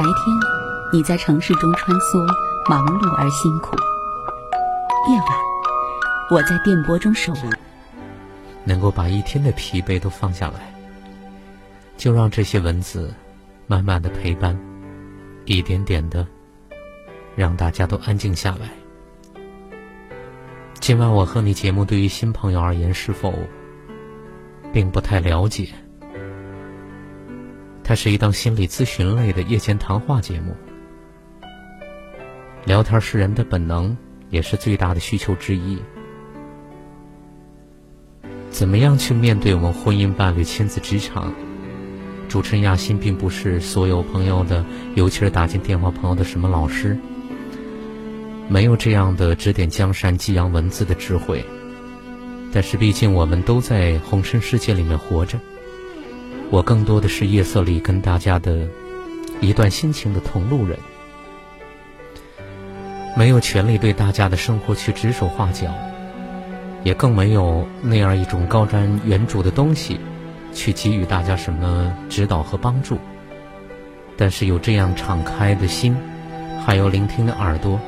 [0.00, 0.34] 白天
[0.90, 2.26] 你在城市中穿梭，
[2.70, 3.76] 忙碌而辛苦；
[5.10, 5.26] 夜晚
[6.30, 7.46] 我在电波中守护。
[8.64, 10.72] 能够把一天的疲惫都放下来，
[11.98, 13.12] 就让这些文字
[13.66, 14.58] 慢慢的陪伴，
[15.44, 16.26] 一点点的
[17.36, 18.70] 让大家都安静下来。
[20.80, 23.34] 今晚我和你节目对于新朋友而言是否
[24.72, 25.68] 并不太了解？
[27.90, 30.54] 它是一档心理咨询类的夜间谈话节目。
[32.64, 33.96] 聊天是人的本能，
[34.28, 35.76] 也是最大的需求之一。
[38.48, 41.34] 怎么样去面对我们婚姻、伴侣、亲子、职场？
[42.28, 44.64] 主持人亚欣并不是所有朋友的，
[44.94, 46.96] 尤其是打进电话朋友的什么老师，
[48.48, 51.44] 没有这样的指点江山、激扬文字的智慧。
[52.52, 55.40] 但是毕竟我们都在红尘世界里面活着，
[56.50, 58.68] 我更多的是夜色里跟大家的
[59.40, 60.78] 一段心情的同路人，
[63.16, 65.72] 没有权利对大家的生活去指手画脚。
[66.82, 70.00] 也更没有那样一种高瞻远瞩的东西，
[70.54, 72.96] 去给予大家什么指导和帮助。
[74.16, 75.94] 但是有这样敞开的心，
[76.64, 77.78] 还有聆听的耳朵，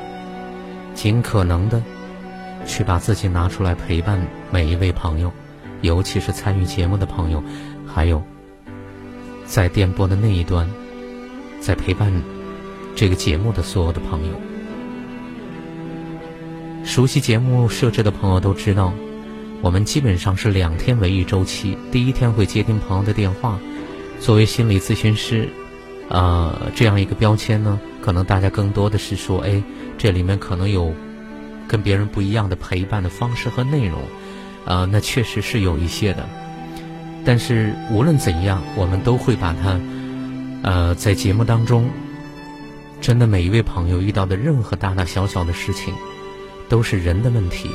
[0.95, 1.83] 尽可能的
[2.67, 5.33] 去把自己拿出来陪伴每一位朋友，
[5.81, 7.43] 尤其是参与节目的朋友，
[7.87, 8.23] 还有
[9.53, 10.67] 在电波的那一端，
[11.61, 12.11] 在陪伴
[12.97, 14.33] 这个节目的所有的朋友。
[16.87, 18.95] 熟悉节目设置的朋友都知道，
[19.61, 21.77] 我们基本上是两天为一周期。
[21.91, 23.61] 第一天会接听朋友的电话，
[24.21, 25.51] 作为心理咨询师，
[26.09, 29.63] 呃，这样一个标签呢，可能大家更多的是说，哎，
[29.99, 30.95] 这里面可能有
[31.69, 34.01] 跟别人不一样的陪伴的方式和内容，
[34.65, 36.27] 呃，那确实是有一些的。
[37.25, 39.81] 但是无论怎样，我们都会把它，
[40.63, 41.89] 呃，在节目当中，
[43.01, 45.95] 真的每一位朋友遇到的任何大大小小的事情。
[46.69, 47.69] 都是人的问题，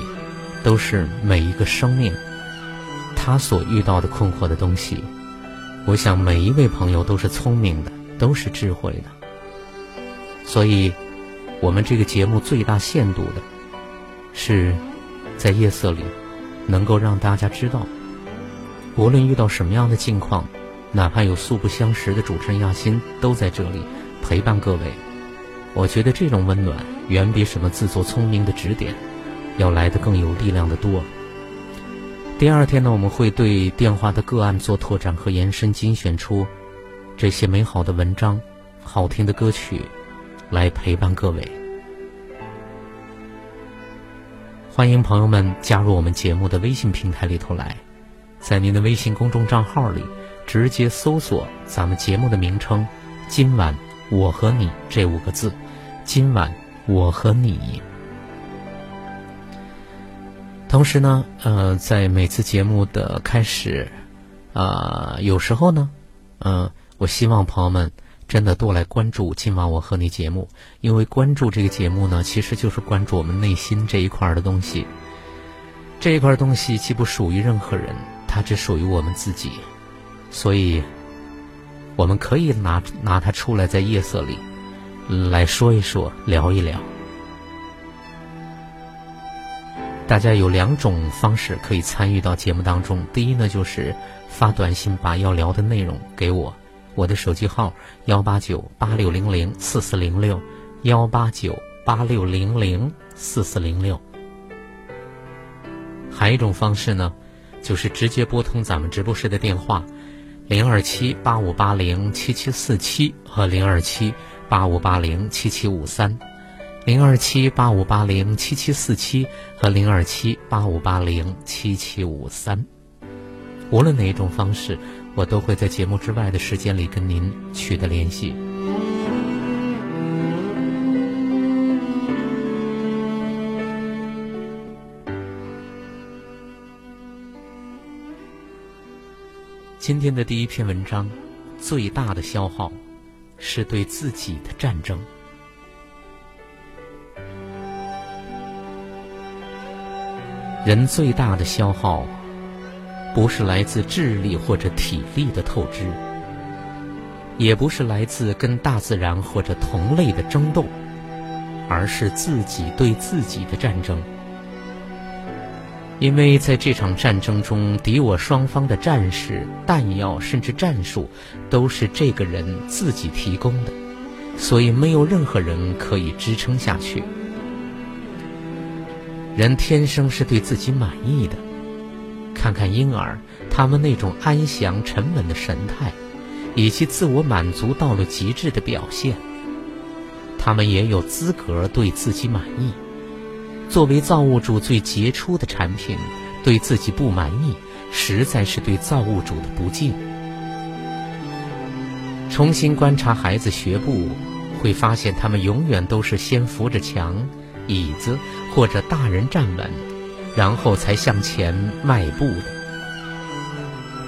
[0.63, 2.12] 都是每一个生命
[3.16, 5.03] 他所遇到的困惑的东西。
[5.85, 9.03] 我想每一位朋友都是聪明的，都是智慧的。
[10.46, 10.91] 所以，
[11.62, 13.34] 我们这个节目最大限度的，
[14.34, 14.74] 是
[15.38, 16.02] 在夜色里，
[16.66, 17.85] 能够让大家知道，
[18.97, 20.44] 无论遇到什么样的境况，
[20.91, 23.81] 哪怕有素不相识的主持人亚欣都在这里
[24.24, 24.91] 陪伴各位。
[25.75, 26.78] 我觉得这种温暖。
[27.08, 28.94] 远比什么自作聪明的指点
[29.58, 31.02] 要来的更有力量的多。
[32.38, 36.46] 第二天呢，我们会对电话的个案做拓展和延伸，精选出
[37.16, 38.38] 这些美好的文章、
[38.84, 39.81] 好听的歌曲，
[40.50, 41.50] 来陪伴各位。
[44.69, 47.78] 欢迎朋友们加入我们节目的微信平台里头来，
[48.40, 50.03] 在您的微信公众账号里
[50.46, 52.88] 直接搜索咱们节目的名称
[53.28, 53.75] “今晚
[54.09, 55.52] 我和你”这五个字，
[56.03, 56.53] 今晚。
[56.90, 57.81] 我和你。
[60.70, 63.92] 同时呢，呃，在每次节目的开始，
[64.53, 65.90] 啊，有时候呢，
[66.40, 67.92] 嗯，我希望朋友们
[68.26, 70.47] 真的多来关注今晚我和你节目，
[70.80, 74.88] 因为关注这个节目呢，其实就是关注我们内心这一块的东西。
[76.00, 77.94] 这一块东西既不属于任何人，
[78.38, 79.50] 它只属于我们自己，
[80.30, 80.84] 所以
[81.96, 84.38] 我们可以拿拿它出来，在夜色里。
[85.31, 86.80] 来说一说，聊一聊。
[90.06, 93.03] 大家有两种方式可以参与到节目当中。
[93.12, 93.96] 第一呢，就是
[94.30, 96.53] 发短信把要聊的内容给我，
[96.94, 97.74] 我的手机号
[98.06, 100.40] 幺八九八六零零四四零六
[100.84, 104.00] 幺八九八六零零四四零六。
[106.12, 107.12] 还有一种方式呢，
[107.67, 109.83] 就是直接拨通咱们直播室的电话
[110.47, 114.13] 零二七八五八零七七四七和零二七。
[114.50, 116.17] 八五八零七七五三，
[116.85, 122.66] 零二七八五八零七七四七和零二七八五八零七七五三，
[123.72, 124.79] 无论哪一种方式，
[125.16, 128.34] 我都会在节目之外的时间里跟您取得联系。
[139.87, 141.09] 今天的第一篇文章，
[141.61, 142.69] 最大的消耗。
[143.37, 144.99] 是对自己的战争。
[150.66, 152.05] 人最大的消耗，
[153.16, 155.89] 不是来自智力或者体力的透支，
[157.37, 160.66] 也不是来自跟大自然或者同类的争斗，
[161.69, 163.97] 而是自己对自己的战争。
[165.99, 171.09] 因为在这场战争中，敌我双方的战士、弹药甚至战术，
[171.49, 173.72] 都是这个人自己提供的，
[174.38, 177.03] 所以没有任何人可以支撑下去。
[179.35, 181.35] 人天生是对自己满意的，
[182.35, 185.91] 看看婴儿，他们那种安详沉稳的神态，
[186.53, 189.16] 以及自我满足到了极致的表现，
[190.38, 192.72] 他们也有资格对自己满意。
[193.69, 195.97] 作为造物主最杰出的产品，
[196.43, 197.53] 对自己不满意，
[197.91, 199.93] 实在是对造物主的不敬。
[202.29, 204.09] 重新观察孩子学步，
[204.61, 207.28] 会发现他们永远都是先扶着墙、
[207.67, 208.17] 椅子
[208.53, 209.70] 或者大人站稳，
[210.35, 211.53] 然后才向前
[211.84, 212.43] 迈步的。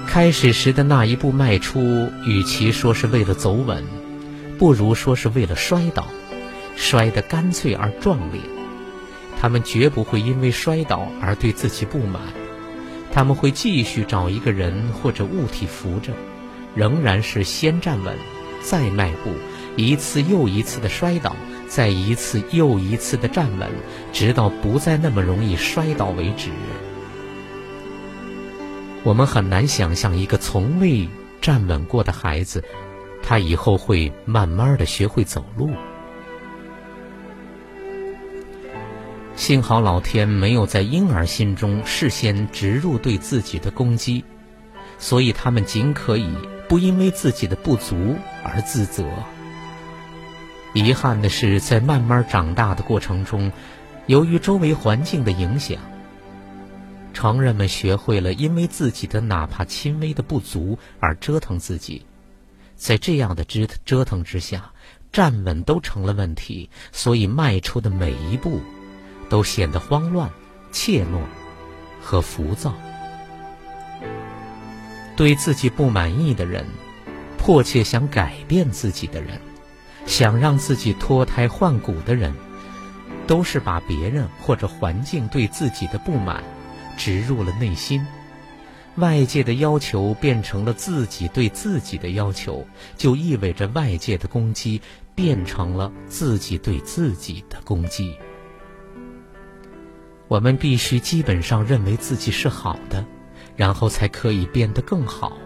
[0.06, 3.84] 开始时的那一步迈出，与其说是为了走稳，
[4.58, 6.06] 不如说是为了摔倒，
[6.76, 8.40] 摔得干脆而壮烈。
[9.40, 12.20] 他们绝不会因为摔倒而对自己不满，
[13.10, 16.12] 他们会继续找一个人或者物体扶着。
[16.76, 18.14] 仍然是先站稳，
[18.60, 19.32] 再迈步，
[19.76, 21.34] 一次又一次的摔倒，
[21.66, 23.68] 再一次又一次的站稳，
[24.12, 26.50] 直到不再那么容易摔倒为止。
[29.02, 31.08] 我们很难想象一个从未
[31.40, 32.62] 站稳过的孩子，
[33.22, 35.70] 他以后会慢慢的学会走路。
[39.40, 44.22] 幸好老天没有在婴儿心中事先植入对自己的攻击，
[44.98, 46.30] 所以他们仅可以。
[46.68, 49.02] 不因为自己的不足而自责。
[50.74, 53.50] 遗憾的是，在慢慢长大的过程中，
[54.04, 55.78] 由于周围环境的影响，
[57.14, 62.04] 成人们学会了因为自己的哪怕轻微的不足而折腾自己。
[62.76, 64.70] 在这样的折折腾之下，
[65.10, 68.60] 站稳都成了问题，所以迈出的每一步
[69.30, 70.28] 都显得慌乱、
[70.70, 71.22] 怯懦
[72.02, 72.74] 和浮躁。
[75.16, 76.66] 对自己不满意的人，
[77.38, 79.40] 迫切想改变自己的人，
[80.04, 82.34] 想让自己脱胎换骨的人，
[83.26, 86.42] 都是把别人或者环境对自己的不满
[86.96, 88.06] 植入了内心，
[88.96, 92.66] 外界的要求变成了自己对自己的要求，
[92.96, 94.80] 就意味着外界的攻击
[95.14, 98.16] 变成了自己对自己的攻击。
[100.30, 103.04] 我们必须基本上认为自己是好的。
[103.56, 105.36] 然后才可以变得更好。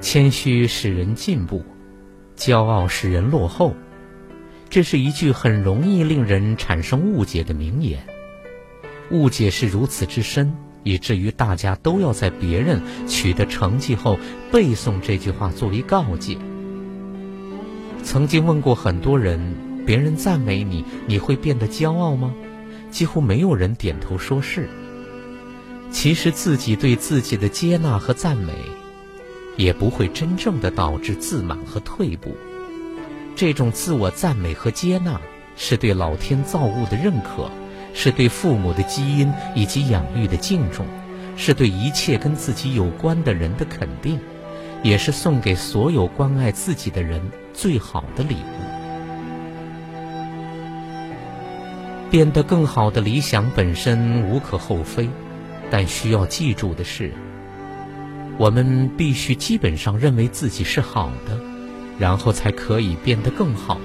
[0.00, 1.62] 谦虚使人进步，
[2.36, 3.76] 骄傲使人落后。
[4.68, 8.04] 这是一句很容易令人产生误解的名言。
[9.12, 14.18] 误解是如此之深，以至于大家都要在别人取得成绩后
[14.50, 16.36] 背诵这句话作为告诫。
[18.02, 19.54] 曾经问过很多人，
[19.86, 22.34] 别人赞美你，你会变得骄傲吗？
[22.90, 24.68] 几乎没有人点头说是。
[25.90, 28.52] 其实自己对自己的接纳和赞美，
[29.56, 32.36] 也不会真正的导致自满和退步。
[33.34, 35.20] 这种自我赞美和接纳，
[35.56, 37.50] 是对老天造物的认可，
[37.92, 40.86] 是对父母的基因以及养育的敬重，
[41.36, 44.20] 是对一切跟自己有关的人的肯定，
[44.82, 47.20] 也是送给所有关爱自己的人
[47.52, 48.69] 最好的礼物。
[52.10, 55.08] 变得更好的理想本身无可厚非。
[55.70, 57.12] 但需要记住的是，
[58.38, 61.38] 我们必须基本上认为自己是好的，
[61.96, 63.80] 然后才可以变得更好。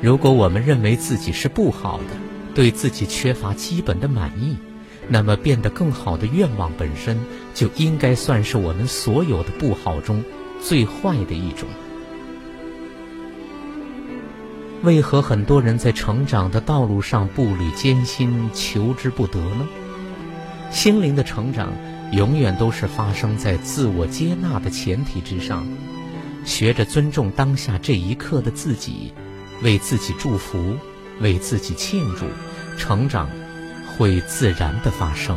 [0.00, 2.16] 如果我们认为自己是不好的，
[2.54, 4.56] 对自己缺乏基本的满意，
[5.08, 7.18] 那么变得更好的愿望本身
[7.52, 10.24] 就应该算是我们所有的不好中
[10.62, 11.68] 最坏的一种。
[14.82, 19.66] 为何很多人在成长的道路上步履艰辛，求之不得呢？
[20.70, 21.72] 心灵的成长
[22.12, 25.66] 永远都是发生在自我接纳的前提之上，
[26.44, 29.12] 学着尊重当下这一刻的自己，
[29.62, 30.76] 为自己祝福，
[31.20, 32.26] 为自己庆祝，
[32.78, 33.28] 成长
[33.96, 35.36] 会自然的发生。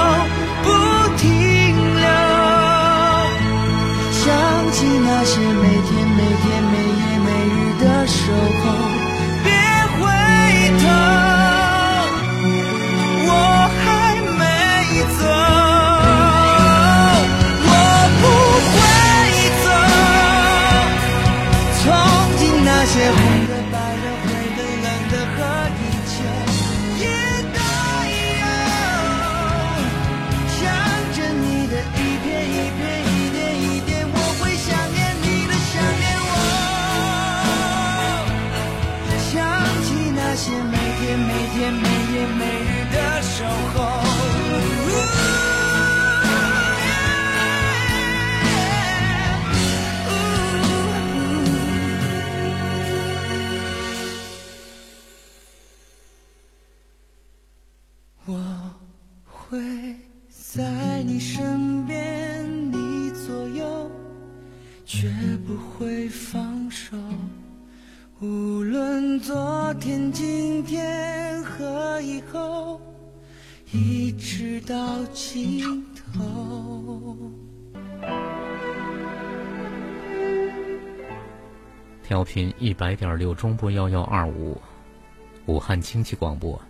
[5.23, 8.70] 那些每天每天每夜每日的守候，
[69.81, 72.79] 天，今天和以后
[73.71, 75.03] 一直到
[82.03, 84.61] 调频一百点六中波幺幺二五，
[85.47, 86.61] 武汉经济广播。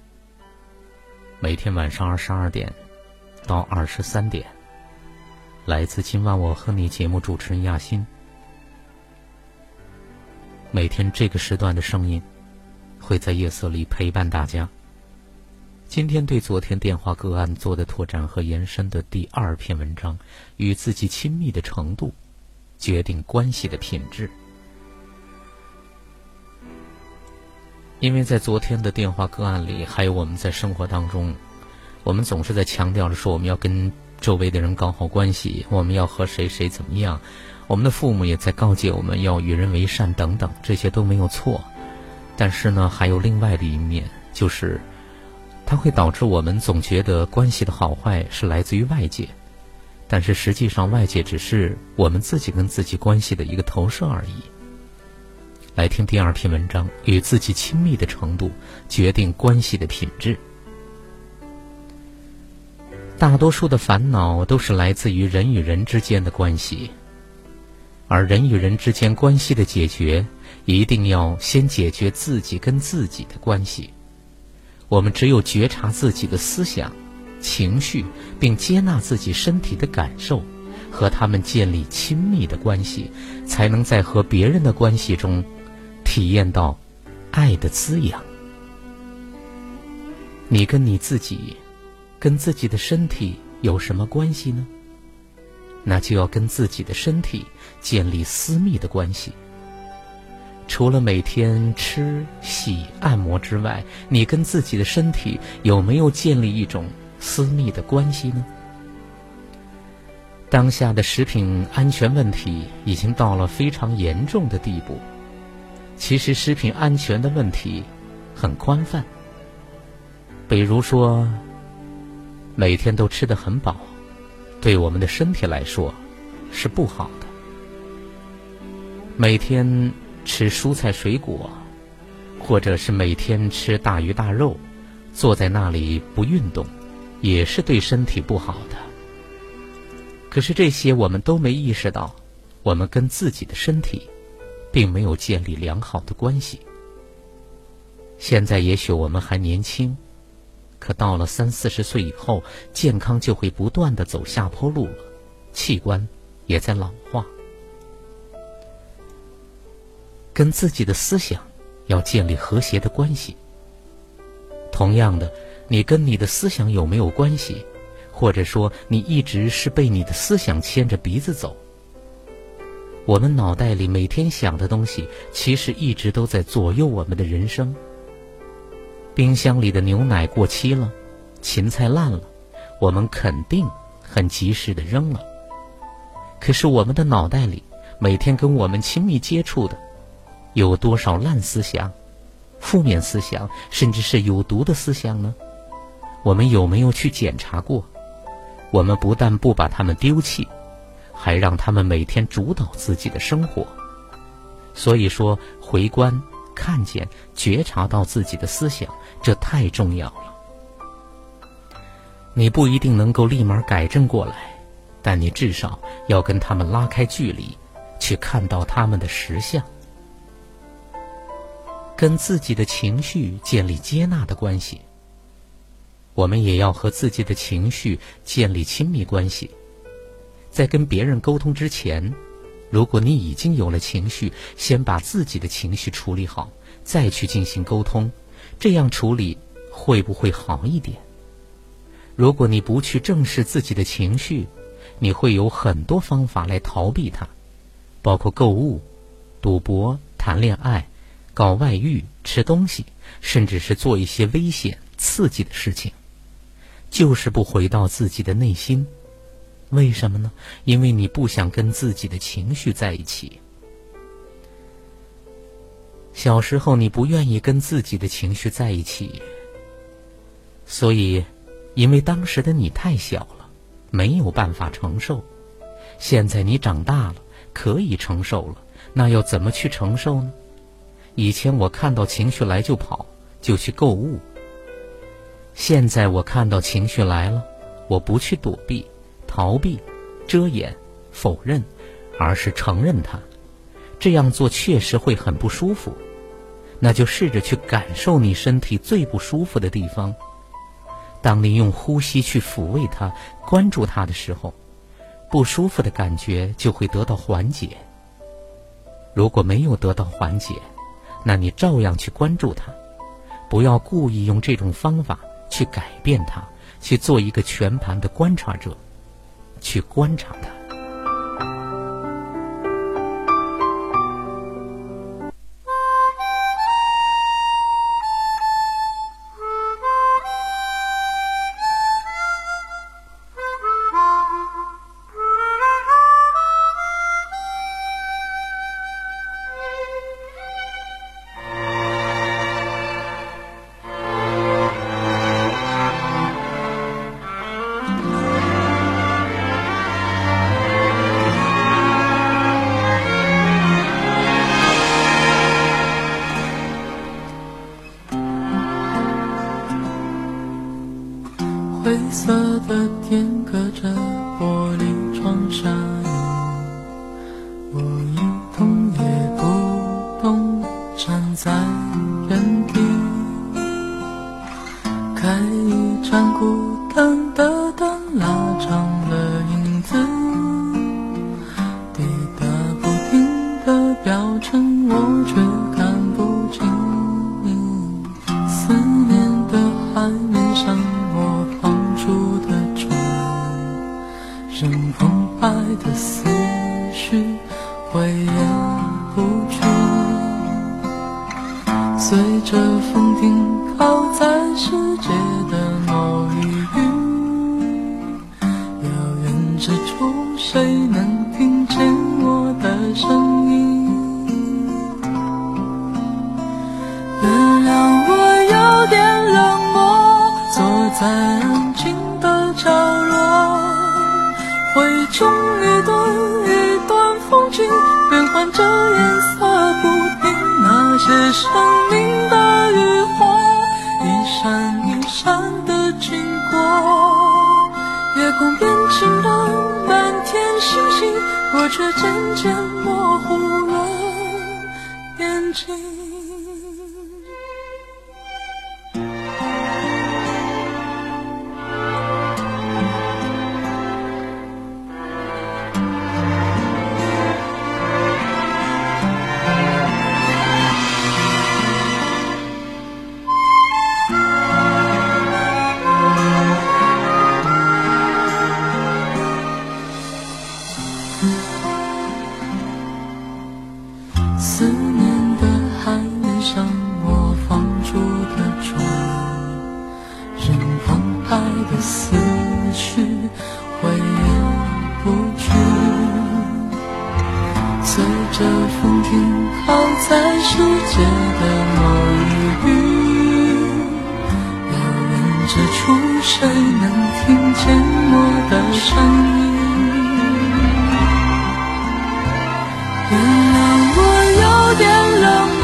[1.41, 2.71] 每天晚上二十二点
[3.45, 4.45] 到二十三点，
[5.65, 8.05] 来自今晚我和你节目主持人亚欣。
[10.71, 12.21] 每天这个时段的声音，
[13.11, 14.69] 会在夜色里陪伴大家。
[15.89, 20.17] 今天对昨天电话个案做的拓展和延伸的第二篇文章，
[20.55, 22.13] 与自己亲密的程度，
[22.77, 24.31] 决定关系的品质。
[27.99, 31.35] 因为在昨天的电话个案里，还有我们在生活当中，
[32.05, 33.91] 我们总是在强调着说，我们要跟
[34.21, 37.19] 周围的人搞好关系，我们要和谁谁怎么样，
[37.67, 41.61] 我们的父母也在告诫我们要与人为善等等，这些都没有错。
[42.41, 44.81] 但是呢，还有另外的一面，就是
[45.63, 49.29] 它会导致我们总觉得关系的好坏是来自于外界，
[50.07, 54.41] 但是实际上外界只是我们自己跟自己关系的一个投射而已。
[55.75, 58.49] 来听第二篇文章，与自己亲密的程度
[58.89, 60.35] 决定关系的品质。
[63.19, 66.89] 大多数的烦恼都是来自于人与人之间的关系，
[68.07, 70.25] 而人与人之间关系的解决，
[70.65, 73.89] 一定要先解决自己跟自己的关系。
[74.87, 76.91] 我们只有觉察自己的思想、
[77.39, 78.05] 情绪，
[78.39, 80.43] 并接纳自己身体的感受，
[80.91, 83.09] 和他们建立亲密的关系，
[83.45, 85.43] 才能在和别人的关系中。
[86.03, 86.77] 体验到
[87.31, 88.21] 爱的滋养，
[90.49, 91.55] 你跟你自己，
[92.19, 94.67] 跟自己的身体有什么关系呢？
[95.85, 97.45] 那就要跟自己的身体
[97.79, 99.31] 建立私密的关系。
[100.81, 106.87] 除了每天吃、洗、按摩之外，你跟自己的身体有没有建立一种
[107.19, 108.43] 私密的关系呢？
[110.49, 114.97] 当下的食品安全问题已经到了非常严重的地步。
[115.97, 117.83] 其实食品安全的问题
[118.33, 119.05] 很宽泛，
[120.49, 121.31] 比如说
[122.55, 123.77] 每天都吃得很饱，
[124.59, 125.93] 对我们的身体来说
[126.51, 127.27] 是不好的；
[129.15, 129.93] 每天
[130.25, 131.49] 吃蔬菜水果，
[132.39, 134.57] 或者是每天吃大鱼大肉，
[135.13, 136.65] 坐在那里不运动，
[137.21, 138.77] 也是对身体不好的。
[140.29, 142.15] 可是这些我们都没意识到，
[142.63, 144.07] 我们跟自己的身体。
[144.71, 146.61] 并没有建立良好的关系。
[148.17, 149.97] 现在也许我们还年轻，
[150.79, 154.95] 可到了三四十岁以后，健康就会不断的走下坡路了，
[155.51, 156.07] 器官
[156.45, 157.25] 也在老化。
[160.41, 161.39] 跟自己的思想
[161.85, 163.37] 要建立和谐的关系。
[164.71, 165.31] 同样的，
[165.67, 167.63] 你跟你的思想有没有关系？
[168.11, 171.55] 或者说，你一直是被你的思想牵着鼻子走？
[173.05, 177.75] 我们脑袋里每天想的东西，其实一直都在左右我们的人生。
[179.13, 180.91] 冰箱里的牛奶过期了，
[181.39, 182.19] 芹菜烂了，
[182.79, 183.69] 我们肯定
[184.01, 185.21] 很及时的扔了。
[186.39, 187.61] 可是我们的脑袋里，
[187.99, 189.77] 每天跟我们亲密接触的，
[190.53, 191.91] 有多少烂思想、
[192.59, 195.33] 负面思想，甚至是有毒的思想呢？
[196.23, 197.85] 我们有没有去检查过？
[198.71, 200.47] 我们不但不把它们丢弃。
[201.13, 203.67] 还让他们每天主导自己的生活，
[204.73, 206.19] 所以说回观、
[206.55, 208.89] 看见、觉察到自己的思想，
[209.21, 210.33] 这太重要了。
[212.33, 214.33] 你不一定能够立马改正过来，
[215.03, 215.77] 但你至少
[216.07, 217.55] 要跟他们拉开距离，
[217.99, 219.61] 去看到他们的实相，
[222.01, 224.81] 跟自己的情绪建立接纳的关系。
[226.15, 229.51] 我们也要和自己的情绪建立亲密关系。
[230.49, 232.11] 在跟别人沟通之前，
[232.71, 236.49] 如果你已经有了情绪，先把自己的情绪处理好，
[236.83, 238.11] 再去进行沟通，
[238.59, 239.37] 这样处理
[239.71, 240.97] 会不会好一点？
[242.15, 244.47] 如果你不去正视自己的情绪，
[244.97, 247.27] 你会有很多方法来逃避它，
[248.01, 248.81] 包括购物、
[249.39, 250.87] 赌博、谈恋爱、
[251.33, 252.85] 搞外遇、吃东西，
[253.21, 255.91] 甚至是做一些危险、刺激的事情，
[256.89, 258.85] 就是不回到自己的内心。
[259.69, 260.31] 为什么呢？
[260.65, 263.39] 因为你不想跟自己的情绪在一起。
[266.13, 269.21] 小时候你不愿意跟自己的情绪在一起，
[270.65, 271.23] 所以，
[271.73, 273.49] 因为当时的你太小了，
[273.91, 275.23] 没有办法承受。
[275.97, 277.15] 现在你长大了，
[277.53, 278.57] 可以承受了，
[278.91, 280.33] 那要怎么去承受呢？
[281.21, 283.05] 以前我看到情绪来就跑，
[283.41, 284.17] 就去购物。
[285.53, 287.43] 现在我看到情绪来了，
[287.87, 288.87] 我不去躲避。
[289.27, 289.79] 逃避、
[290.25, 290.75] 遮掩、
[291.11, 291.63] 否认，
[292.19, 293.19] 而是承认它。
[293.99, 295.93] 这样做确实会很不舒服，
[296.79, 300.15] 那就试着去感受你身体最不舒服的地方。
[301.21, 303.13] 当你用呼吸去抚慰它、
[303.47, 304.55] 关注它的时候，
[305.29, 307.77] 不舒服的感觉就会得到缓解。
[309.13, 310.55] 如果没有得到缓解，
[311.23, 312.71] 那你照样去关注他，
[313.49, 316.43] 不要故意用这种方法去改变他，
[316.79, 318.75] 去做一个全盘的观察者。
[319.59, 320.49] 去观察他。
[498.81, 499.39] 声音。
[503.11, 503.13] 原
[503.53, 503.57] 谅
[503.95, 503.99] 我
[504.41, 504.45] 有
[504.79, 504.83] 点
[505.21, 505.25] 冷
[505.61, 505.63] 漠，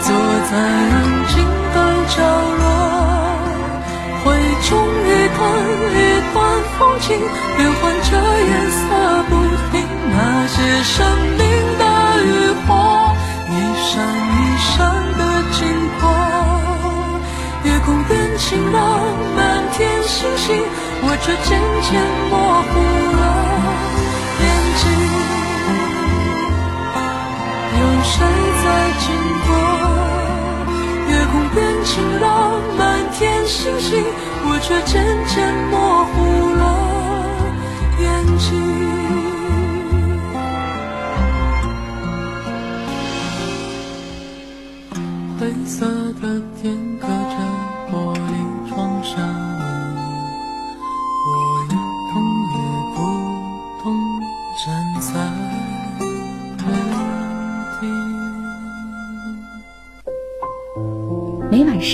[0.00, 0.06] 坐
[0.50, 0.94] 在安
[1.28, 1.32] 静
[1.74, 1.76] 的
[2.08, 2.14] 角
[2.60, 2.62] 落，
[4.24, 4.70] 回忆中
[5.06, 5.40] 一段
[5.94, 5.98] 一
[6.32, 6.34] 段
[6.78, 7.08] 风景
[7.56, 8.10] 变换着
[8.50, 8.80] 颜色，
[9.28, 9.30] 不
[9.70, 9.74] 停
[10.10, 10.16] 那
[10.48, 10.94] 些生
[11.38, 11.40] 命
[11.78, 11.82] 的
[12.24, 12.26] 余
[12.66, 12.70] 火，
[13.50, 13.52] 一
[13.86, 13.90] 闪
[14.32, 14.72] 一闪
[15.18, 15.20] 的
[15.52, 15.60] 经
[16.00, 16.02] 过，
[17.64, 18.80] 夜空变晴朗，
[19.36, 19.40] 满
[19.72, 20.61] 天星星。
[21.24, 21.48] 却渐
[21.82, 21.90] 渐
[22.30, 22.32] 模
[22.62, 22.72] 糊
[23.16, 23.20] 了
[24.40, 24.44] 眼
[24.76, 24.82] 睛。
[27.78, 28.14] 有谁
[28.62, 28.64] 在
[28.98, 29.04] 经
[29.46, 29.48] 过？
[31.08, 32.26] 夜空变晴了，
[32.76, 32.80] 满
[33.12, 34.04] 天星星，
[34.44, 34.92] 我却渐
[35.28, 35.34] 渐
[35.70, 36.14] 模糊
[36.56, 36.60] 了
[38.00, 38.04] 眼
[38.38, 38.81] 睛。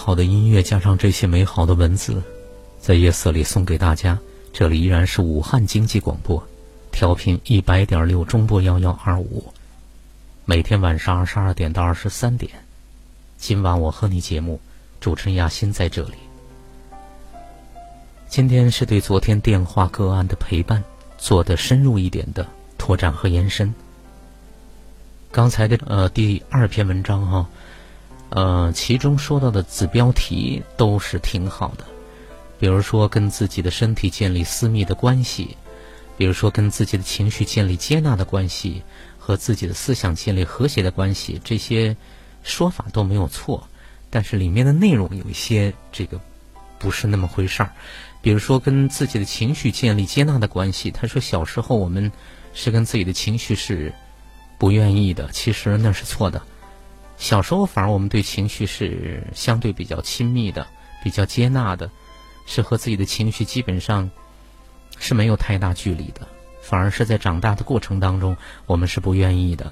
[0.00, 2.22] 好的音乐加上这些美好的文字，
[2.80, 4.18] 在夜色里送给大家。
[4.50, 6.42] 这里依然是武汉经济广播，
[6.90, 9.44] 调频一百点六中波幺幺二五，
[10.46, 12.50] 每天晚上二十二点到二十三点。
[13.36, 14.58] 今晚我和你节目，
[15.00, 16.14] 主持人亚欣在这里。
[18.26, 20.82] 今天是对昨天电话个案的陪伴
[21.18, 23.74] 做的深入一点的拓展和延伸。
[25.30, 27.46] 刚才的呃第二篇文章哈、
[28.30, 31.84] 呃，其中说到的子标题都是挺好的，
[32.58, 35.56] 比如说跟自己的身体建立私密的关系，
[36.16, 38.82] 比如说跟自己的情绪建立接纳的关系，
[39.18, 41.96] 和自己的思想建立和谐的关系，这些
[42.44, 43.66] 说法都没有错，
[44.10, 46.20] 但是里面的内容有一些这个
[46.78, 47.72] 不是那么回事儿。
[48.22, 52.12] 比如说跟自己的情绪建立接纳的关系，他说小时候我们
[52.54, 53.92] 是跟自己的情绪是
[54.56, 56.40] 不愿意的，其实那是错的。
[57.20, 60.66] 小时候反而我们对情绪是相对比较亲密的，
[61.04, 61.88] 比较接纳的，
[62.46, 64.10] 是和自己的情绪基本上
[64.98, 66.26] 是没有太大距离的。
[66.62, 69.70] 反而是在长大的过程当中，我们是不愿意的。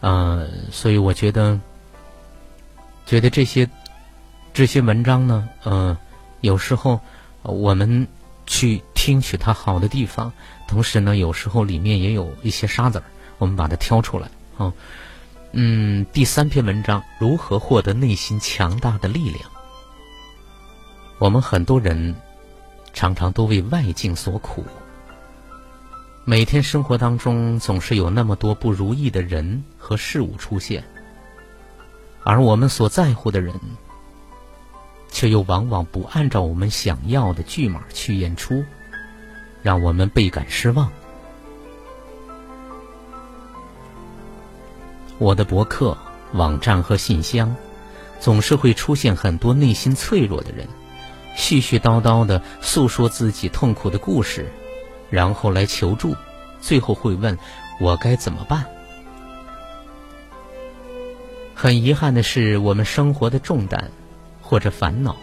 [0.00, 1.58] 呃，所以我觉得，
[3.06, 3.68] 觉得这些
[4.52, 5.96] 这些文章呢，呃，
[6.40, 7.00] 有时候
[7.42, 8.06] 我们
[8.46, 10.32] 去听取它好的地方，
[10.66, 13.04] 同时呢，有时候里面也有一些沙子儿，
[13.38, 14.72] 我们把它挑出来啊。
[15.60, 19.50] 嗯，第三篇文章如何获得内心强大的力量？
[21.18, 22.14] 我们很多人
[22.92, 24.64] 常常都为外境所苦，
[26.24, 30.84] 每天生活当中总是有那么多不如意的人和事物出现，
[32.22, 33.52] 而我们所在乎的人，
[35.10, 38.64] 却又往往不按照我们想要的剧码去演出，
[39.60, 40.88] 让我们倍感失望。
[45.18, 45.96] 我的博客、
[46.32, 47.54] 网站和信箱，
[48.20, 50.66] 总是会出现很多内心脆弱的人，
[51.36, 54.50] 絮絮叨叨的诉说自己痛苦的故事，
[55.10, 56.14] 然后来求助，
[56.60, 57.36] 最后会问
[57.80, 58.64] 我该怎么办。
[61.54, 63.90] 很遗憾的是，我们生活的重担
[64.40, 65.16] 或者烦恼，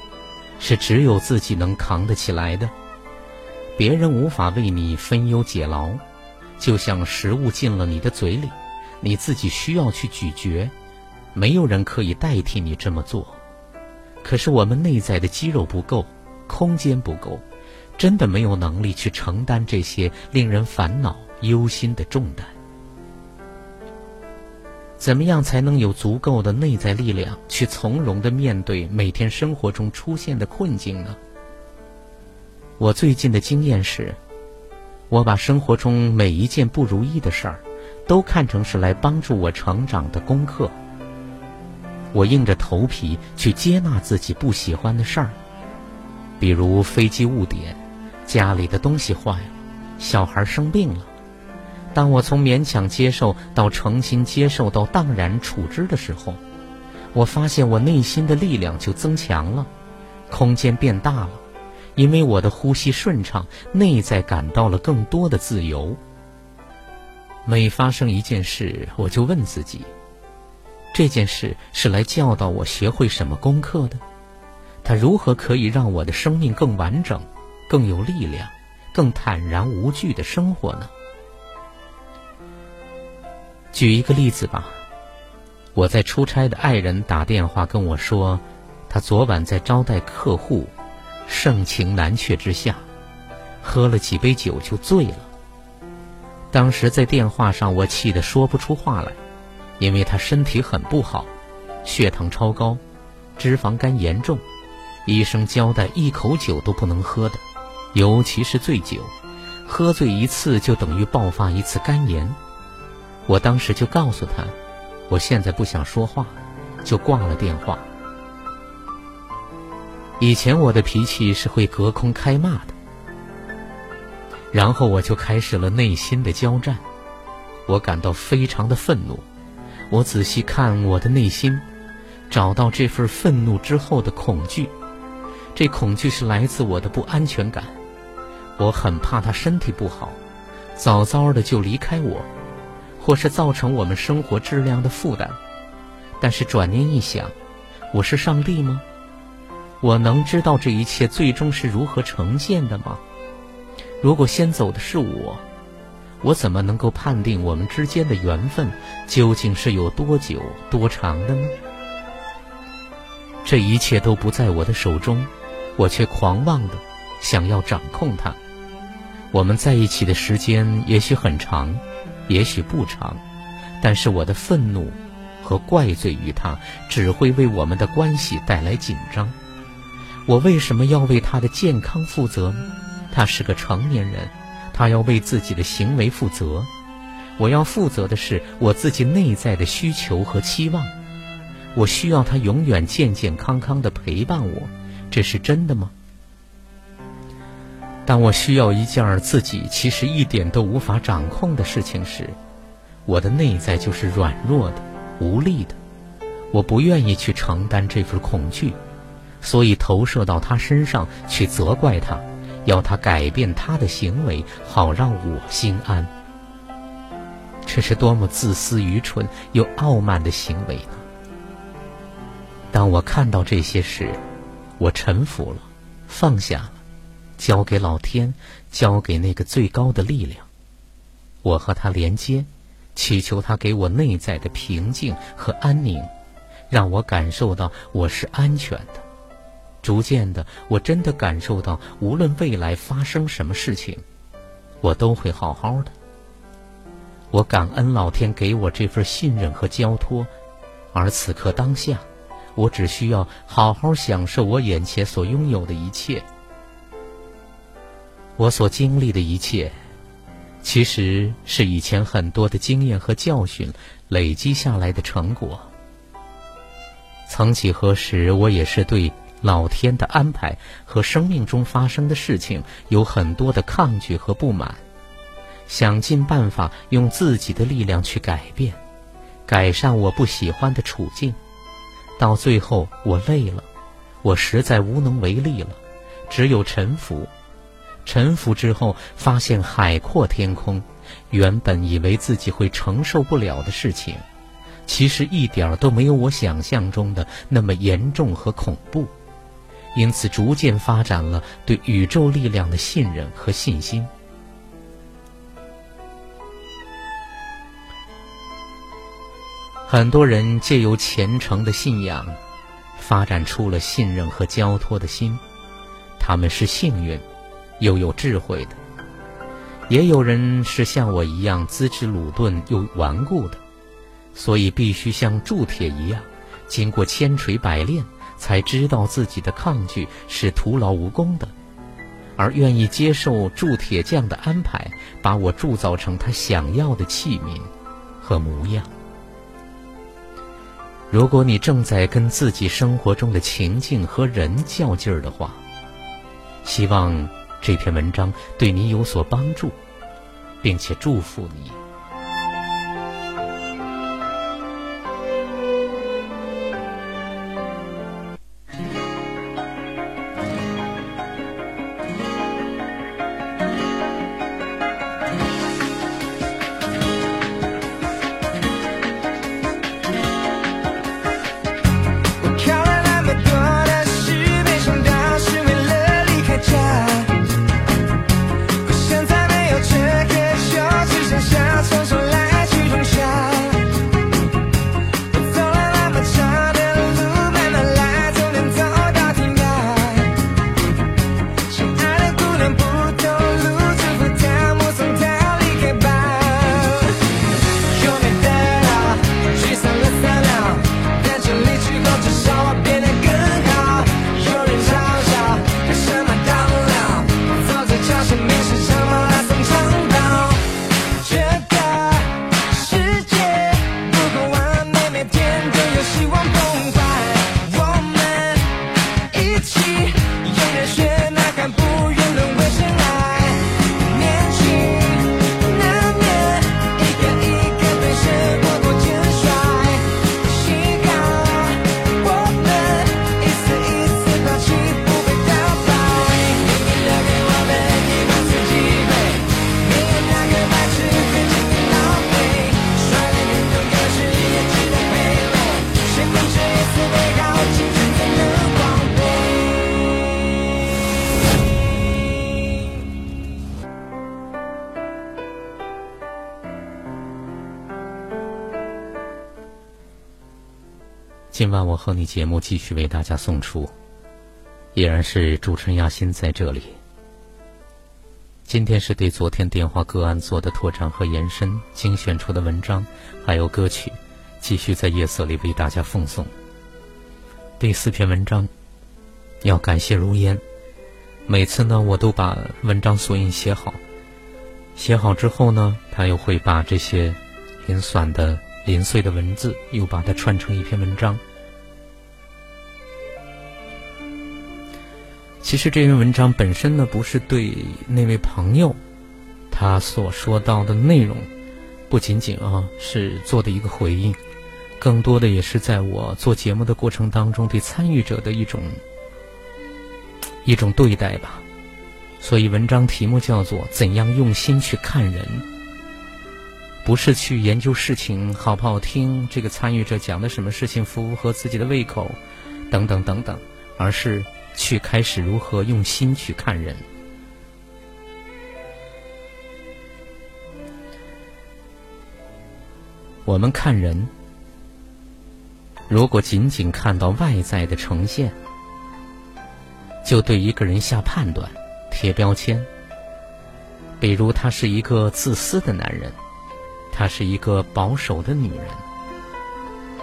[0.60, 2.70] 是只有自己能扛得起来的。
[3.78, 5.90] 别人无法为你分忧解劳，
[6.60, 8.50] 就像食物进了你的嘴里，
[9.02, 10.70] 你自己需要去咀嚼，
[11.34, 13.28] 没有人可以代替你这么做。
[14.24, 16.06] 可是我们内在的肌肉不够，
[16.48, 17.40] 空间不够，
[17.98, 22.46] 真的没有能力去承担这些令人烦恼、忧心的重担。
[24.98, 31.16] 怎么样才能有足够的内在力量，去从容的面对每天生活中出现的困境呢？
[32.78, 34.16] 我最近的经验是，
[35.10, 37.60] 我把生活中每一件不如意的事儿，
[38.08, 40.70] 都看成是来帮助我成长的功课。
[42.13, 45.30] 我硬着头皮去接纳自己不喜欢的事儿，
[46.39, 47.76] 比如飞机误点、
[48.26, 49.46] 家里的东西坏了、
[49.98, 51.06] 小孩生病了。
[51.94, 56.34] 当我从勉强接受到诚心接受到荡然处之的时候，
[57.13, 59.65] 我发现我内心的力量就增强了，
[60.30, 61.30] 空间变大了。
[61.96, 65.96] 因为我的呼吸顺畅，内在感到了更多的自由。
[67.46, 69.84] 每发生一件事，我就问自己：
[70.94, 73.98] 这件事是来教导我学会什么功课的？
[74.84, 77.22] 它如何可以让我的生命更完整、
[77.70, 78.48] 更有力量、
[78.94, 80.90] 更坦然无惧的生活呢？
[83.72, 84.66] 举一个例子吧，
[85.74, 88.40] 我在出差的爱人打电话跟我说，
[88.90, 90.68] 他昨晚在招待客户。
[91.28, 92.76] 盛情难却之下，
[93.64, 95.18] 喝了几杯酒就醉了。
[96.56, 99.12] 当时在电话上，我气得说不出话来，
[99.78, 101.26] 因为他身体很不好，
[101.84, 102.78] 血糖超高，
[103.38, 104.39] 脂肪肝严重，
[105.06, 107.36] 医生交代一口酒都不能喝的，
[107.91, 109.02] 尤其是醉酒，
[109.68, 112.34] 喝醉一次就等于爆发一次肝炎。
[113.26, 114.46] 我当时就告诉他，
[115.10, 116.26] 我现在不想说话，
[116.86, 117.78] 就挂了电话。
[120.22, 122.74] 以前我的脾气是会隔空开骂的，
[124.56, 126.78] 然后我就开始了内心的交战。
[127.65, 129.20] 我感到非常的愤怒。
[129.89, 131.60] 我仔细看我的内心，
[132.30, 134.70] 找到这份愤怒之后的恐惧。
[135.54, 137.65] 这恐惧是来自我的不安全感。
[138.56, 140.10] 我很怕他身体不好，
[140.74, 142.22] 早早的就离开我，
[143.02, 145.30] 或是造成我们生活质量的负担。
[146.22, 147.30] 但是转念一想，
[147.94, 148.82] 我是上帝吗？
[149.82, 152.98] 我能知道这一切最终是如何呈现的吗？
[154.06, 155.36] 如果先走的是我，
[156.22, 158.72] 我怎么能够判定我们之间的缘分
[159.08, 160.39] 究竟是有多久、
[160.70, 161.48] 多长的呢？
[163.44, 165.26] 这一切都不在我的手中，
[165.76, 166.76] 我却狂妄的
[167.20, 168.32] 想要掌控它。
[169.32, 171.76] 我们在一起的时间也许很长，
[172.28, 173.18] 也许不长，
[173.82, 174.91] 但是我的愤怒
[175.41, 176.60] 和怪罪于他，
[176.91, 179.28] 只会为我们的关系带来紧张。
[180.28, 182.72] 我为什么要为他的健康负责呢？
[183.15, 184.28] 他是个成年人，
[184.73, 186.65] 他要为自己的行为负责。
[187.38, 190.86] 我要负责的是我自己内在的需求和期望。
[191.75, 194.62] 我需要他永远健健康康的陪伴我，
[195.10, 195.89] 这是真的吗？
[198.06, 202.30] 当我需要一件自己其实一点都无法掌控的事情时，
[203.06, 204.75] 我的内在就是软弱的、
[205.19, 205.73] 无力的。
[206.51, 208.73] 我不愿意去承担这份恐惧。
[209.41, 212.19] 所以投射到他身上去责怪他，
[212.65, 216.06] 要他改变他的行为，好让我心安。
[217.65, 220.97] 这是多么自私、愚蠢又傲慢的行为呢？
[222.71, 224.10] 当我看到这些时，
[224.78, 225.60] 我臣服了，
[226.08, 226.71] 放下了，
[227.38, 228.34] 交给老天，
[228.71, 230.45] 交给那个最高的力量。
[231.41, 232.43] 我和他连接，
[232.95, 236.01] 祈求他给我内在的平静和安宁，
[236.69, 239.05] 让我感受到我是安全的。
[239.86, 243.95] 逐渐的，我真的感受到，无论未来发生什么事情，
[244.82, 245.91] 我都会好好的。
[247.30, 250.26] 我感恩老天给我这份信任和交托，
[250.91, 252.00] 而此刻当下，
[252.56, 256.24] 我只需要好好享受我眼前所拥有的一切。
[258.38, 259.71] 我所经历的一切，
[260.63, 263.71] 其实是以前很多的经验和教训
[264.08, 265.60] 累积下来的成果。
[267.30, 269.12] 曾几何时，我也是对。
[269.46, 274.74] 老天的安排和生命中发生的事情有很多的抗拒和不满，
[275.68, 278.74] 想尽办法用自己的力量去改变、
[279.46, 281.32] 改善我不喜欢的处境，
[282.18, 283.64] 到最后我累了，
[284.24, 285.70] 我实在无能为力了，
[286.28, 287.28] 只有臣服。
[288.04, 290.82] 臣服之后，发现海阔天空，
[291.30, 294.16] 原本以为自己会承受不了的事情，
[294.88, 299.08] 其实一点都没有我想象中的那么严重和恐怖。
[299.96, 304.06] 因此逐渐发展了对宇宙力量的信任和信心。
[309.88, 312.26] 很多人借由虔诚的信仰，
[313.00, 315.38] 发展出了信任和交托的心。
[316.20, 317.20] 他们是幸运，
[317.80, 318.76] 又有智慧的；
[319.88, 323.58] 也有人是像我一样资质鲁钝又顽固的，
[324.34, 326.20] 所以必须像铸铁一样，
[326.68, 328.04] 经过千锤百炼，
[328.46, 331.48] 才知道自己的抗拒是徒劳无功的，
[332.38, 337.60] 而愿意接受铸铁匠的安排，把我铸造成他想要的器皿
[338.22, 338.84] 和模样。
[341.10, 345.52] 如果你正在跟自己生活中的情境和人较劲儿的话，
[346.64, 347.28] 希望
[347.62, 349.72] 这篇文章对你有所帮助，
[350.62, 351.72] 并且祝福你。
[461.56, 463.89] 今晚我和你节目继续为大家送出，
[464.94, 466.82] 依然是主持人亚欣在这里。
[468.65, 473.06] 今天是对昨天电话个案做的拓展和延伸，精选出的文章
[473.46, 474.12] 还有歌曲，
[474.60, 476.46] 继续在夜色里为大家奉送。
[477.80, 478.68] 第四篇文章，
[479.63, 480.60] 要感谢如烟。
[481.48, 483.94] 每次呢，我都把文章索引写好，
[484.98, 487.34] 写好之后呢，他又会把这些
[487.88, 488.60] 零散的。
[488.86, 491.38] 零碎的文字又把它串成一篇文章。
[495.62, 497.74] 其实这篇文章本身呢，不是对
[498.08, 498.95] 那位朋友
[499.71, 501.36] 他所说到的内容，
[502.08, 504.34] 不仅仅啊是做的一个回应，
[505.00, 508.84] 更多的也是在我做节目的过程当中对参与者的一种
[510.65, 511.60] 一种对待吧。
[512.39, 515.43] 所以文章题目叫做《怎样用心去看人》。
[517.06, 522.32] 不是去研究事情好不好听，这个参与者讲的什么事情符合自己的胃口，
[522.89, 523.60] 等等等等，
[523.95, 524.43] 而是
[524.76, 526.95] 去开始如何用心去看人。
[533.45, 534.28] 我们看人，
[536.10, 538.51] 如果仅仅看到外在的呈现，
[540.26, 541.70] 就对一个人下判断、
[542.10, 542.84] 贴标签，
[544.20, 546.32] 比如他是一个自私的男人。
[547.18, 548.88] 她是一个保守的女人，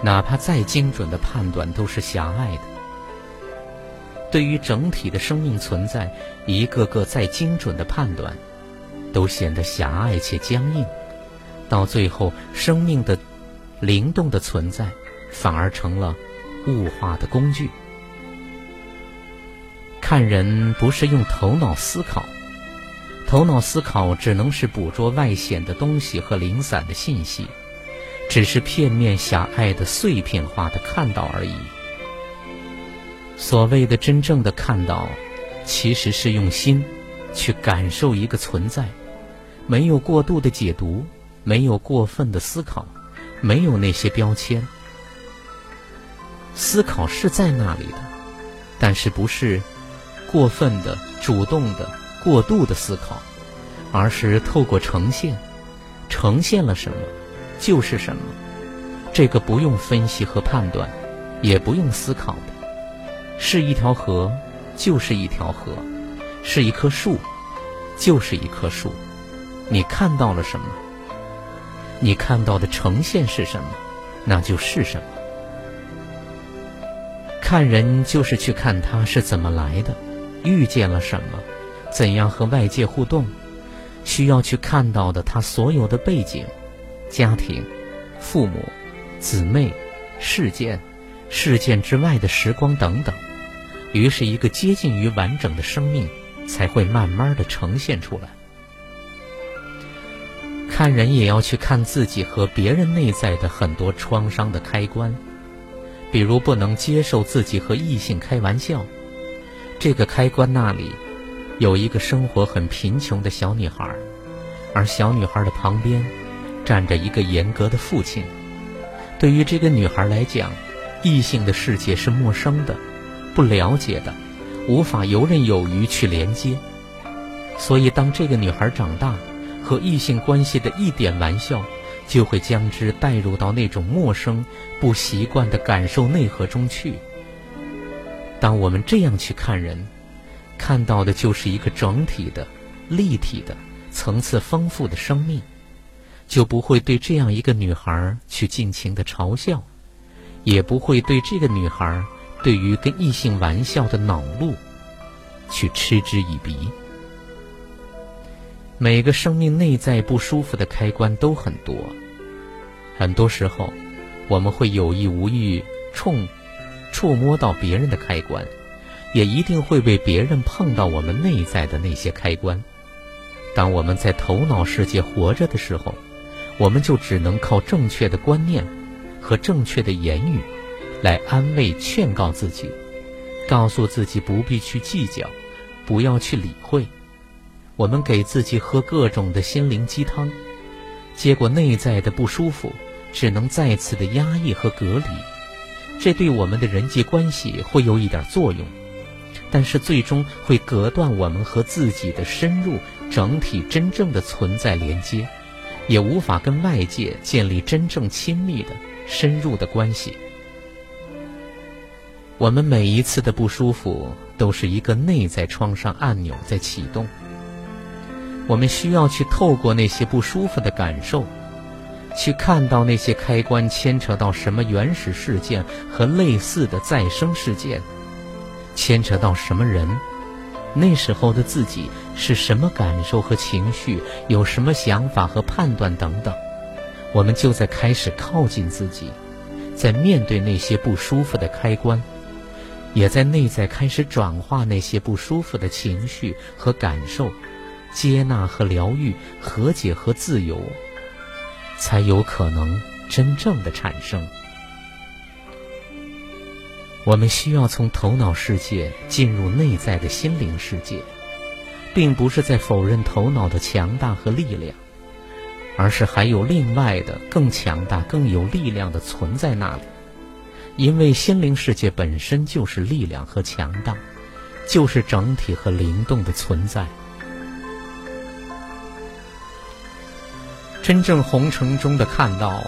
[0.03, 2.61] 哪怕再精准的判断都是狭隘的。
[4.31, 6.13] 对于整体的生命存在，
[6.45, 8.37] 一个个再精准的判断，
[9.11, 10.85] 都显得狭隘且僵硬。
[11.67, 13.17] 到最后，生命的
[13.79, 14.87] 灵动的存在，
[15.31, 16.15] 反而成了
[16.67, 17.71] 物化的工具。
[19.99, 22.23] 看人不是用头脑思考。
[23.33, 27.47] 头脑思考只能是捕捉外显的东西和零散的信息，
[28.29, 31.55] 只是片面狭隘的碎片化的看到而已。
[33.35, 35.09] 所谓的真正的看到，
[35.65, 36.85] 其实是用心
[37.33, 38.87] 去感受一个存在，
[39.65, 41.03] 没有过度的解读，
[41.43, 42.85] 没有过分的思考，
[43.41, 44.67] 没有那些标签。
[46.53, 47.97] 思考是在那里的，
[48.77, 49.59] 但是不是
[50.31, 51.89] 过分的、主动的、
[52.23, 53.21] 过度的思考，
[53.91, 55.37] 而是透过呈现，
[56.09, 56.97] 呈现了什么
[57.59, 58.21] 就是什么。
[59.13, 60.89] 这个不用分析和判断，
[61.41, 64.31] 也不用思考的，是一条河
[64.75, 65.77] 就是一条河，
[66.43, 67.17] 是一棵树
[67.97, 68.93] 就是一棵树。
[69.69, 70.65] 你看到了什么？
[71.99, 73.67] 你看到的呈现是什么？
[74.25, 75.03] 那就是什么。
[77.41, 79.93] 看人就是去看他是怎么来的，
[80.43, 81.39] 遇见了什么，
[81.93, 83.27] 怎样和外界互动，
[84.03, 86.45] 需要去看到的他所有的背景、
[87.09, 87.63] 家庭、
[88.19, 88.65] 父母。
[89.19, 89.73] 姊妹、
[90.19, 90.81] 事件、
[91.29, 93.15] 事件之外的时光等等，
[93.93, 96.09] 于是，一个接近于完整的生命
[96.45, 98.27] 才会慢慢的呈现出来。
[100.69, 105.15] 看人也要去看自己和别人内在的很多创伤的开关，
[106.11, 108.85] 比如不能接受自己和异性开玩笑，
[109.79, 110.91] 这个开关那里
[111.59, 113.89] 有一个生活很贫穷的小女孩，
[114.73, 116.03] 而小女孩的旁边
[116.65, 118.23] 站着一个严格的父亲。
[119.19, 120.51] 对于这个女孩来讲，
[121.03, 122.75] 异性的世界是陌生的、
[123.35, 124.13] 不了解的，
[124.67, 126.57] 无法游刃有余去连接。
[127.57, 129.15] 所以，当这个女孩长大，
[129.63, 131.63] 和异性关系的一点玩笑，
[132.07, 134.43] 就会将之带入到那种陌生、
[134.81, 136.95] 不习惯的感受内核中去。
[138.41, 139.87] 当我们这样去看人，
[140.65, 142.47] 看到的就是一个整体的、
[142.87, 143.53] 立体的、
[143.91, 145.41] 层次丰富的生命。
[146.25, 149.61] 就不会对这样一个女孩去尽情的嘲笑，
[150.45, 152.01] 也不会对这个女孩
[152.43, 154.55] 对于跟异性玩笑的恼怒
[155.49, 156.55] 去嗤之以鼻。
[158.77, 161.75] 每个生命内在不舒服的开关都很多，
[162.97, 163.71] 很多时候
[164.29, 165.61] 我们会有意无意
[165.93, 166.25] 冲
[166.93, 168.47] 触摸到别人的开关，
[169.13, 172.63] 也一定会被别人碰到我们内在的那些开关。
[173.55, 175.93] 当我们在头脑世界活着的时候。
[176.59, 178.63] 我们就只能靠正确的观念
[179.19, 180.37] 和正确的言语
[181.01, 182.69] 来安慰、劝告自己，
[183.49, 185.27] 告诉自己不必去计较，
[185.87, 186.85] 不要去理会。
[187.75, 190.29] 我们给自己喝各种的心灵鸡汤，
[191.15, 192.71] 结果内在的不舒服
[193.11, 195.05] 只能再次的压抑和隔离。
[195.99, 198.63] 这对我们的人际关系会有一点作用，
[199.51, 202.77] 但是最终会隔断我们和自己的深入、
[203.11, 205.27] 整体、真正的存在连接。
[205.89, 208.69] 也无法跟外界建立真正亲密的、
[209.05, 210.15] 深入的关系。
[212.37, 217.05] 我们每一次的不舒服，都是一个内在创伤按钮在启动。
[218.47, 221.25] 我们需要去透过那些不舒服的感受，
[222.17, 227.81] 去看到那些开关牵扯到什么原始事件和类似的再生事件，
[228.75, 229.87] 牵扯到什么人。
[230.75, 236.33] 那时候的自己是什么感受和情绪，有什么想法和判断等等，
[237.13, 239.11] 我们就在开始靠近自己，
[239.75, 242.01] 在面对那些不舒服的开关，
[242.95, 247.31] 也在内在开始转化那些不舒服的情绪和感受，
[247.93, 250.59] 接纳和疗愈，和解和自由，
[251.77, 254.27] 才有可能真正的产生。
[257.05, 260.99] 我们需要从头脑世界进入内在的心灵世界，
[261.93, 264.73] 并不是在否认头脑的强大和力量，
[265.77, 269.81] 而是还有另外的更强大、更有力量的存在那里。
[270.77, 273.95] 因为心灵世界本身就是力量和强大，
[274.67, 276.85] 就是整体和灵动的存在。
[280.81, 282.63] 真正红尘中的看到。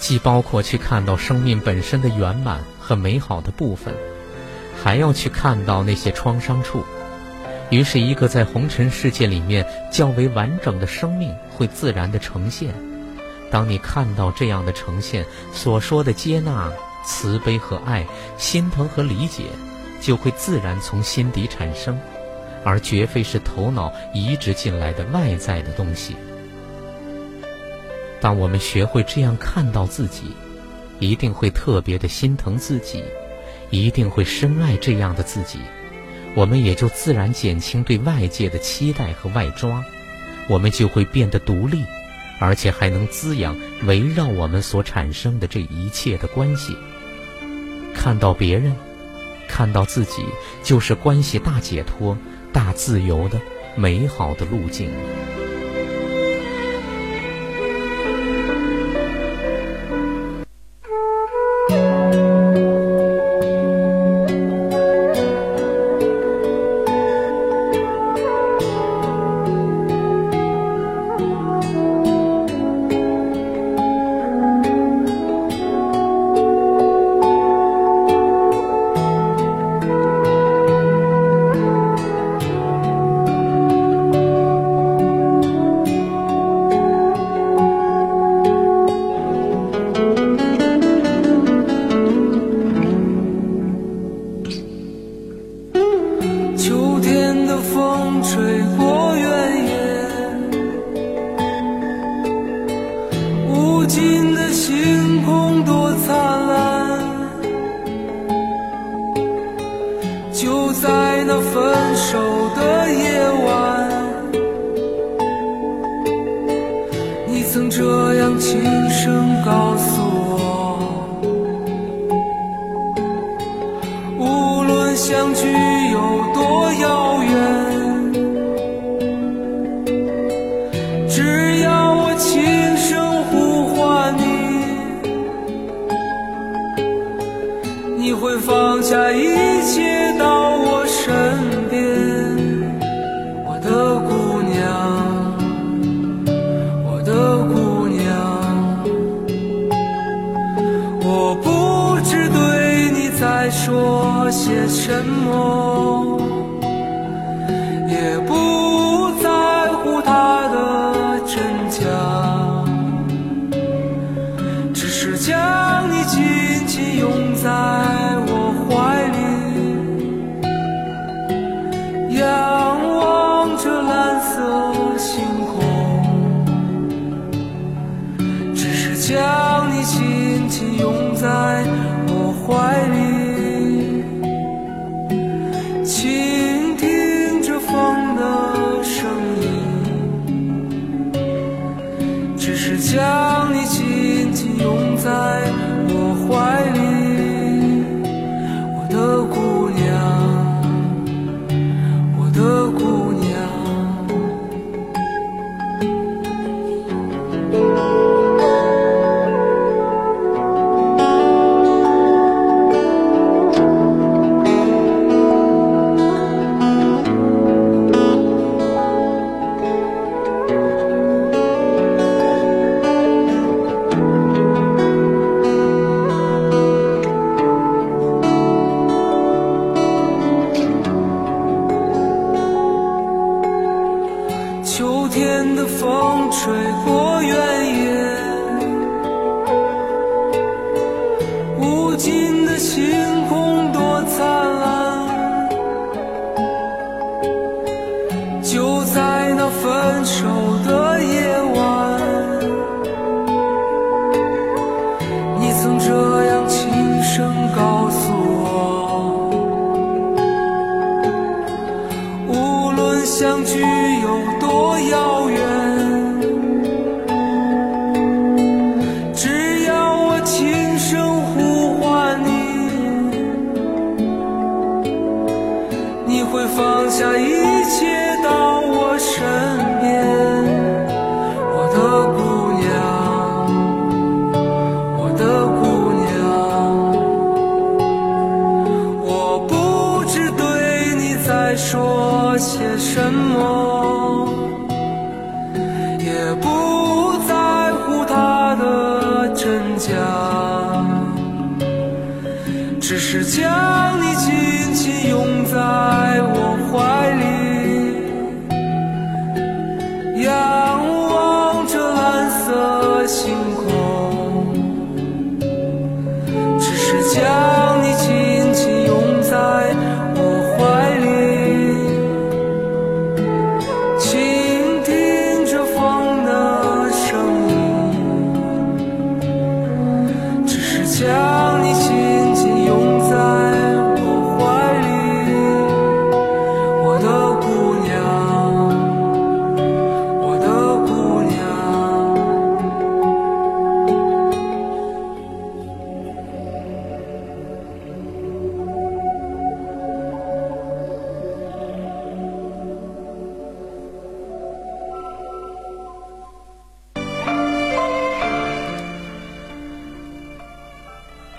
[0.00, 3.94] 既包括去看到生命本身的圆满和美好的部分，
[4.82, 6.84] 还要去看到那些创伤处。
[7.70, 12.74] 于是，一个在红尘世界里面较为完整的生命会自然的呈现。
[13.50, 16.70] 当你看到这样的呈现，所说的接纳、
[17.06, 18.04] 慈悲和爱、
[18.36, 19.44] 心疼和理解，
[19.98, 21.98] 就会自然从心底产生，
[22.64, 26.14] 而绝非是头脑移植进来的外在的东西。
[28.20, 30.34] 当我们学会这样看到自己，
[30.98, 33.02] 一定会特别的心疼自己，
[33.70, 35.58] 一定会深爱这样的自己，
[36.34, 39.84] 我们也就自然减轻对外界的期待和外抓，
[40.48, 41.84] 我们就会变得独立，
[42.38, 46.76] 而且还能滋养围绕我们所产生的这一切的关系。
[47.94, 48.74] 看到别人，
[49.48, 50.24] 看到自己，
[50.62, 52.16] 就是关系大解脱、
[52.52, 53.40] 大自由的
[53.76, 54.90] 美好的路径。
[263.44, 263.60] 距
[264.00, 265.23] 有多遥远？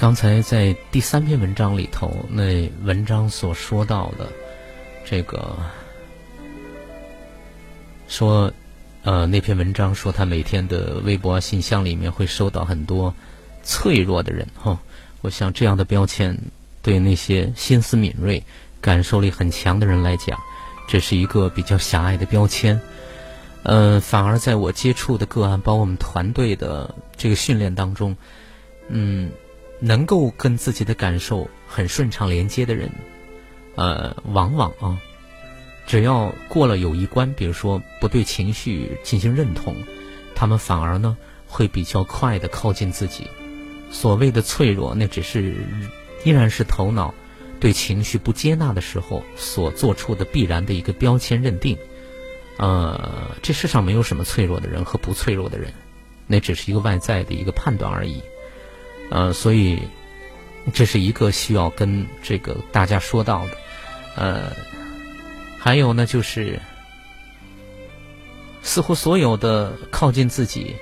[0.06, 4.32] 刚才在第三篇文章里头那文章所说到的
[5.04, 5.58] 这个
[8.08, 8.54] 说
[9.02, 13.12] 呃那篇文章说他每天的微博信箱里面会收到很多
[13.64, 14.80] 脆弱的人哈
[15.22, 16.38] 我想这样的标签
[16.84, 18.44] 对那些心思敏锐
[18.80, 20.40] 感受力很强的人来讲
[20.88, 22.80] 这是一个比较狭隘的标签。
[23.64, 28.16] 呃反而在我接触的个案包括我们团队的这个训练当中
[28.90, 29.32] 嗯
[29.80, 32.90] 能够跟自己的感受很顺畅连接的人
[33.76, 35.00] 呃往往啊
[35.86, 39.76] 只要过了有一关比如说不对情绪进行认同
[40.34, 41.18] 他们反而呢
[41.48, 43.28] 会比较快的靠近自己。
[43.92, 45.56] 所谓的脆弱那只是
[46.26, 47.14] 依然是头脑
[47.60, 51.78] 对情绪不接纳的时候所做出的必然的一个标签认定。
[52.58, 55.74] 呃这世上没有什么脆弱的人和不脆弱的人
[56.28, 58.22] 那只是一个外在的一个判断而已。
[59.10, 59.80] 呃，所以
[60.74, 63.52] 这是一个需要跟这个大家说到的。
[64.16, 64.52] 呃，
[65.60, 66.60] 还有呢，就是
[68.62, 70.76] 似乎所有的靠近自己，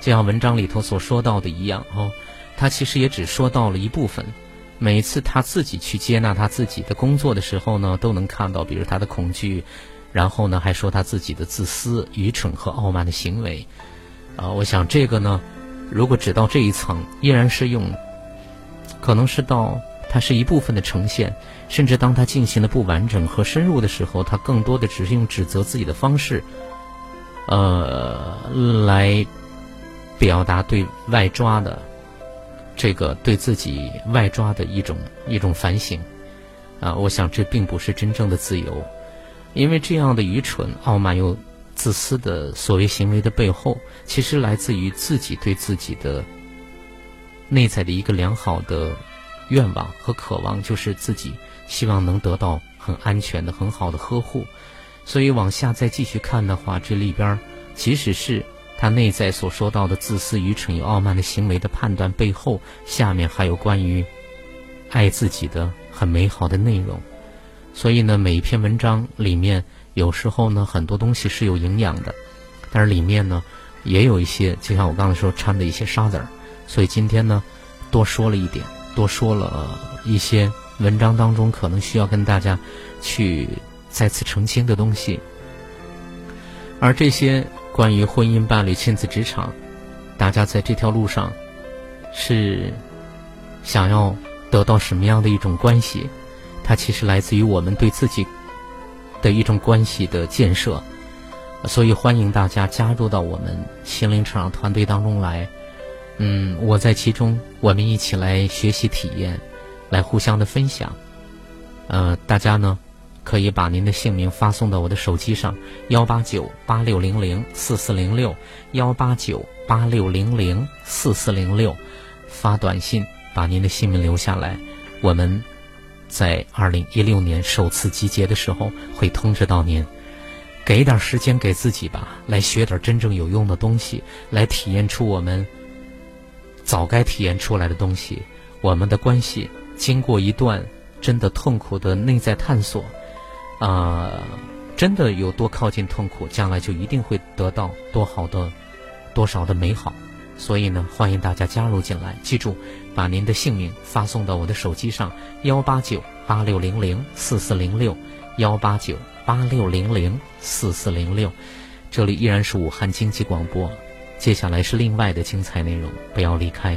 [0.00, 2.10] 就像文章里头所说到的一样，哦，
[2.56, 4.24] 他其实也只说到了一部分。
[4.78, 9.64] 每次他自己去接纳他自己的工作的时候呢，都能看到，比如他的恐惧。
[10.10, 13.66] 然后呢，还说他自己的自私、愚蠢和傲慢的行为，
[14.36, 15.38] 啊，我想这个呢，
[15.90, 17.90] 如果只到这一层，依然是用，
[19.00, 19.80] 可能是到
[20.10, 21.34] 它是一部分的呈现，
[21.68, 26.42] 甚至当它进行的不完整和深入的时候，它更多的只是用指责自己的方式，
[27.46, 28.36] 呃，
[28.86, 29.24] 来
[30.18, 31.80] 表达对外抓的
[32.76, 36.00] 这个对自己外抓的一种一种反省，
[36.80, 38.84] 啊，我想这并不是真正的自由。
[39.54, 41.36] 因为这样的愚蠢、傲慢又
[41.78, 46.24] 自私的所谓行为的背后，其实来自于自己对自己的
[47.48, 48.96] 内在的一个良好的
[49.48, 51.32] 愿望和渴望，就是自己
[51.68, 54.44] 希望能得到很安全的、很好的呵护。
[55.04, 57.38] 所以往下再继续看的话，这里边
[57.76, 58.44] 即使是
[58.76, 64.04] 他内在所说到的自私、愚蠢与傲慢的行为的判断背后，下面还有关于
[64.90, 67.00] 爱自己的很美好的内容。
[67.72, 69.64] 所以呢，每一篇文章里面
[69.98, 72.14] 有时候呢，很多东西是有营养的，
[72.70, 73.42] 但是里面呢，
[73.82, 76.26] 也有一些，就像我刚才说掺的一些沙子儿。
[76.68, 77.42] 所以今天呢，
[77.90, 82.56] 多说了一点，多说了一些文章当中可能需要跟大家
[83.02, 83.48] 去
[83.90, 85.18] 再次澄清的东西。
[86.78, 89.52] 而这些关于婚姻、伴侣、亲子、职场，
[90.16, 91.32] 大家在这条路上
[92.14, 92.72] 是
[93.64, 94.14] 想要
[94.48, 96.08] 得到什么样的一种关系？
[96.62, 98.24] 它其实来自于我们对自己
[99.20, 100.82] 的一种关系的建设，
[101.64, 105.48] 所以欢迎大家加入到我们心灵成长团队当中来。
[106.18, 109.38] 嗯，我在其中，我们一起来学习体验，
[109.88, 110.92] 来互相的分享。
[111.86, 112.78] 呃，大家呢
[113.22, 115.56] 可以把您的姓名发送到我的手机上，
[115.88, 118.34] 幺八九八六零零四四零六，
[118.72, 121.76] 幺八九八六零零四四零六，
[122.26, 123.04] 发短信
[123.34, 124.58] 把您的姓名留下来，
[125.00, 125.42] 我们。
[126.08, 129.86] 在二零一六年首次集结的时候，会通知到您。
[130.64, 135.46] 给点时间给自己吧，来学点真正有用的东西，来体验出我们
[136.62, 138.22] 早该体验出来的东西。
[138.60, 140.66] 我们的关系经过一段
[141.00, 142.84] 真的痛苦的内在探索，
[143.60, 144.10] 啊，
[144.76, 148.52] 真的有多靠近痛苦，将来就一定会得到多好的、
[149.14, 149.94] 多少的美好。
[150.36, 152.14] 所以呢，欢迎大家加入进来。
[152.22, 152.56] 记住，
[152.98, 157.96] 把您的姓名发送到我的手机上，幺八九八六零零四四零六，
[158.38, 161.30] 幺八九八六零零四四零六。
[161.92, 163.70] 这里依然是武汉经济广播，
[164.18, 166.76] 接下来是另外的精彩内容，不要离开。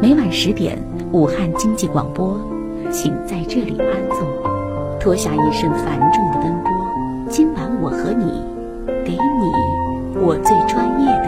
[0.00, 2.40] 每晚十点，武汉经济广播，
[2.90, 4.40] 请在这里安坐。
[4.98, 6.69] 脱下一身繁重的奔波，
[7.30, 8.24] 今晚我和你，
[9.04, 9.18] 给你
[10.20, 11.19] 我最专业。